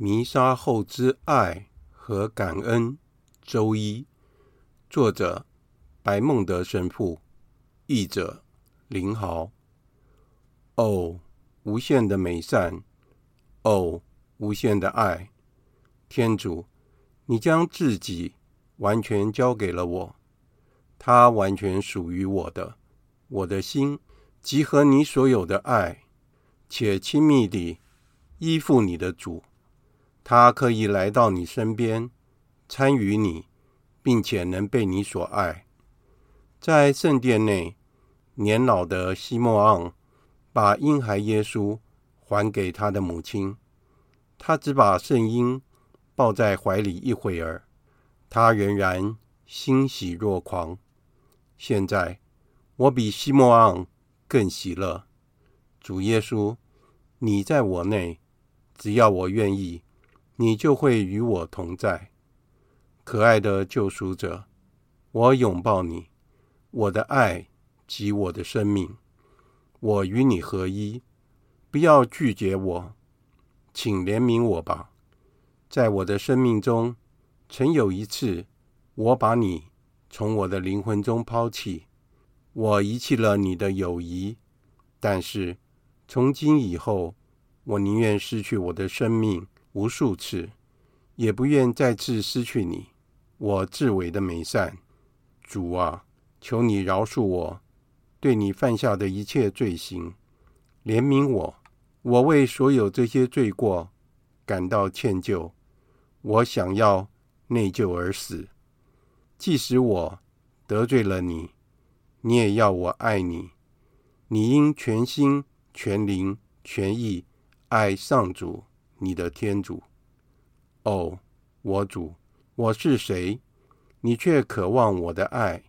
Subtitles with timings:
[0.00, 2.96] 弥撒后之爱和感恩，
[3.42, 4.06] 周一，
[4.88, 5.44] 作者
[6.04, 7.20] 白孟德神父，
[7.88, 8.44] 译者
[8.86, 9.50] 林豪。
[10.76, 11.18] 哦，
[11.64, 12.84] 无限的美善，
[13.62, 14.00] 哦，
[14.36, 15.30] 无限的爱，
[16.08, 16.66] 天主，
[17.26, 18.36] 你将自己
[18.76, 20.16] 完全交给了我，
[20.96, 22.76] 它完全属于我的，
[23.26, 23.98] 我的心
[24.42, 26.04] 集合你所有的爱，
[26.68, 27.80] 且亲密地
[28.38, 29.42] 依附你的主。
[30.30, 32.10] 他可以来到你身边，
[32.68, 33.46] 参与你，
[34.02, 35.64] 并且能被你所爱。
[36.60, 37.78] 在圣殿内，
[38.34, 39.92] 年老的西莫盎
[40.52, 41.78] 把婴孩耶稣
[42.20, 43.56] 还给他的母亲，
[44.36, 45.62] 他只把圣婴
[46.14, 47.62] 抱在怀里一会儿，
[48.28, 50.76] 他仍然欣喜若狂。
[51.56, 52.20] 现在，
[52.76, 53.86] 我比西莫盎
[54.26, 55.06] 更喜乐。
[55.80, 56.58] 主耶稣，
[57.20, 58.20] 你在我内，
[58.76, 59.80] 只要我愿意。
[60.40, 62.12] 你就会与我同在，
[63.02, 64.44] 可爱的救赎者，
[65.10, 66.06] 我拥抱你，
[66.70, 67.48] 我的爱
[67.88, 68.96] 及我的生命，
[69.80, 71.02] 我与你合一，
[71.72, 72.94] 不要拒绝我，
[73.74, 74.92] 请怜悯我吧。
[75.68, 76.94] 在我的生命中，
[77.48, 78.46] 曾有一次，
[78.94, 79.64] 我把你
[80.08, 81.86] 从我的灵魂中抛弃，
[82.52, 84.36] 我遗弃了你的友谊，
[85.00, 85.56] 但是
[86.06, 87.16] 从今以后，
[87.64, 89.44] 我宁愿失去我的生命。
[89.78, 90.50] 无数次，
[91.14, 92.88] 也不愿再次失去你，
[93.36, 94.76] 我至伟的美善。
[95.40, 96.04] 主啊，
[96.40, 97.60] 求你饶恕我
[98.18, 100.14] 对你犯下的一切罪行，
[100.84, 101.54] 怜悯我。
[102.02, 103.90] 我为所有这些罪过
[104.44, 105.52] 感到歉疚，
[106.22, 107.08] 我想要
[107.46, 108.48] 内疚而死。
[109.38, 110.18] 即使我
[110.66, 111.50] 得罪了你，
[112.22, 113.50] 你也要我爱你。
[114.26, 117.24] 你应全心、全灵、全意
[117.68, 118.64] 爱上主。
[119.00, 119.82] 你的天主，
[120.82, 121.20] 哦，
[121.62, 122.14] 我主，
[122.56, 123.40] 我是谁？
[124.00, 125.62] 你却渴望我的爱。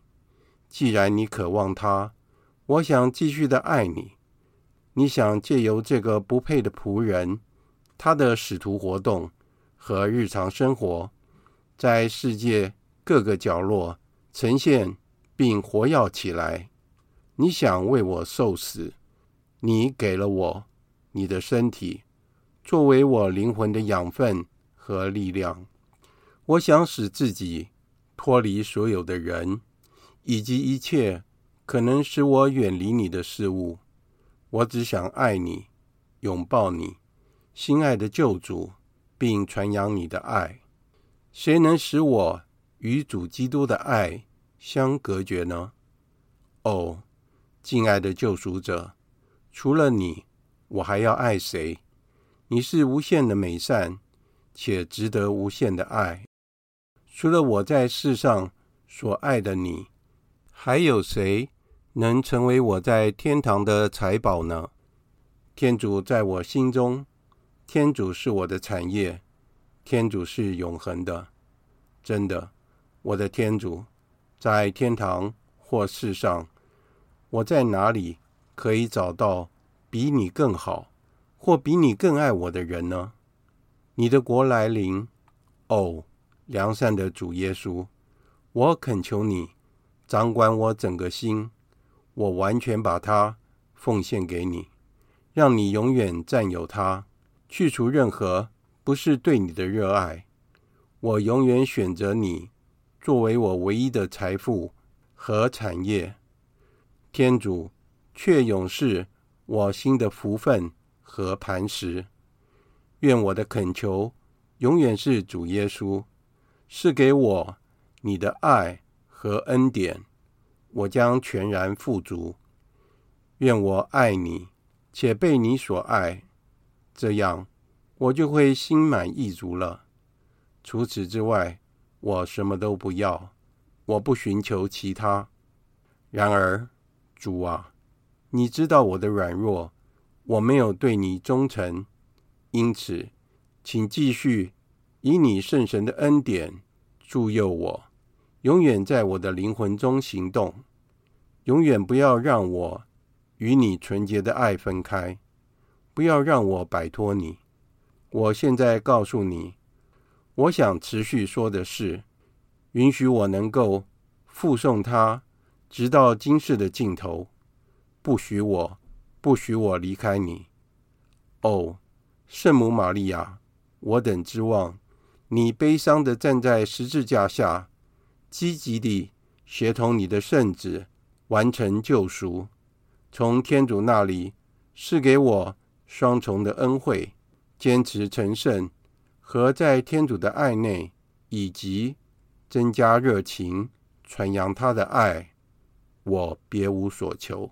[0.67, 2.13] 既然你渴望他，
[2.65, 4.13] 我想继续的爱你。
[4.93, 7.39] 你想借由这个不配的仆人，
[7.97, 9.29] 他的使徒活动
[9.77, 11.11] 和日常生活，
[11.77, 12.73] 在世界
[13.03, 13.99] 各个角落
[14.33, 14.97] 呈现
[15.35, 16.69] 并活跃起来。
[17.35, 18.93] 你想为我受死，
[19.59, 20.65] 你给了我
[21.11, 22.03] 你的身体。
[22.69, 25.65] 作为我灵魂的养分和力量，
[26.45, 27.69] 我想使自己
[28.15, 29.61] 脱离所有的人，
[30.21, 31.23] 以及一切
[31.65, 33.79] 可能使我远离你的事物。
[34.51, 35.65] 我只想爱你，
[36.19, 36.97] 拥抱你，
[37.55, 38.73] 心爱的救主，
[39.17, 40.59] 并传扬你的爱。
[41.31, 42.41] 谁能使我
[42.77, 44.25] 与主基督的爱
[44.59, 45.71] 相隔绝呢？
[46.61, 47.01] 哦，
[47.63, 48.93] 敬爱的救赎者，
[49.51, 50.25] 除了你，
[50.67, 51.79] 我还要爱谁？
[52.51, 53.99] 你是无限的美善，
[54.55, 56.25] 且值得无限的爱。
[57.05, 58.51] 除了我在世上
[58.87, 59.85] 所爱的你，
[60.51, 61.49] 还有谁
[61.93, 64.71] 能成为我在天堂的财宝呢？
[65.55, 67.05] 天主在我心中，
[67.67, 69.21] 天主是我的产业，
[69.85, 71.27] 天主是永恒的。
[72.01, 72.49] 真的，
[73.03, 73.85] 我的天主，
[74.39, 76.47] 在天堂或世上，
[77.29, 78.17] 我在哪里
[78.55, 79.51] 可以找到
[79.91, 80.87] 比你更好？
[81.41, 83.13] 或比你更爱我的人呢？
[83.95, 85.07] 你的国来临，
[85.67, 86.03] 哦，
[86.45, 87.87] 良善的主耶稣，
[88.51, 89.51] 我恳求你
[90.05, 91.49] 掌管我整个心，
[92.13, 93.37] 我完全把它
[93.73, 94.67] 奉献给你，
[95.33, 97.05] 让你永远占有它，
[97.47, 98.49] 去除任何
[98.83, 100.25] 不是对你的热爱。
[100.99, 102.49] 我永远选择你
[102.99, 104.73] 作为我唯一的财富
[105.15, 106.15] 和产业。
[107.13, 107.71] 天主，
[108.13, 109.07] 却永是
[109.45, 110.71] 我心的福分。
[111.09, 112.05] 和磐石，
[112.99, 114.13] 愿我的恳求
[114.59, 116.03] 永远是主耶稣，
[116.69, 117.57] 赐给我
[118.01, 120.05] 你的爱和恩典，
[120.69, 122.35] 我将全然富足。
[123.39, 124.49] 愿我爱你，
[124.93, 126.23] 且被你所爱，
[126.93, 127.47] 这样
[127.97, 129.85] 我就会心满意足了。
[130.63, 131.59] 除此之外，
[132.01, 133.31] 我什么都不要，
[133.85, 135.27] 我不寻求其他。
[136.11, 136.69] 然而，
[137.15, 137.73] 主啊，
[138.29, 139.73] 你知道我的软弱。
[140.29, 141.87] 我没有对你忠诚，
[142.51, 143.09] 因此，
[143.63, 144.53] 请继续
[145.01, 146.61] 以你圣神的恩典
[146.99, 147.83] 助佑我，
[148.41, 150.53] 永远在我的灵魂中行动，
[151.45, 152.83] 永远不要让我
[153.37, 155.17] 与你纯洁的爱分开，
[155.95, 157.39] 不要让我摆脱你。
[158.11, 159.55] 我现在告诉你，
[160.35, 162.03] 我想持续说的是，
[162.73, 163.85] 允许我能够
[164.27, 165.23] 附送他，
[165.71, 167.29] 直到今世的尽头。
[168.03, 168.77] 不许我，
[169.21, 170.47] 不许我离开你。
[171.41, 171.77] 哦，
[172.27, 173.39] 圣母玛利亚，
[173.79, 174.77] 我等之望，
[175.29, 177.69] 你悲伤地站在十字架下，
[178.29, 179.11] 积极地
[179.45, 180.87] 协同你的圣子
[181.29, 182.47] 完成救赎，
[183.11, 184.33] 从天主那里
[184.75, 185.55] 赐给我
[185.85, 187.13] 双重的恩惠，
[187.57, 188.69] 坚持成圣
[189.19, 190.91] 和在天主的爱内，
[191.29, 191.95] 以及
[192.49, 193.69] 增加热情
[194.03, 195.31] 传扬他的爱，
[196.09, 197.49] 我别无所求。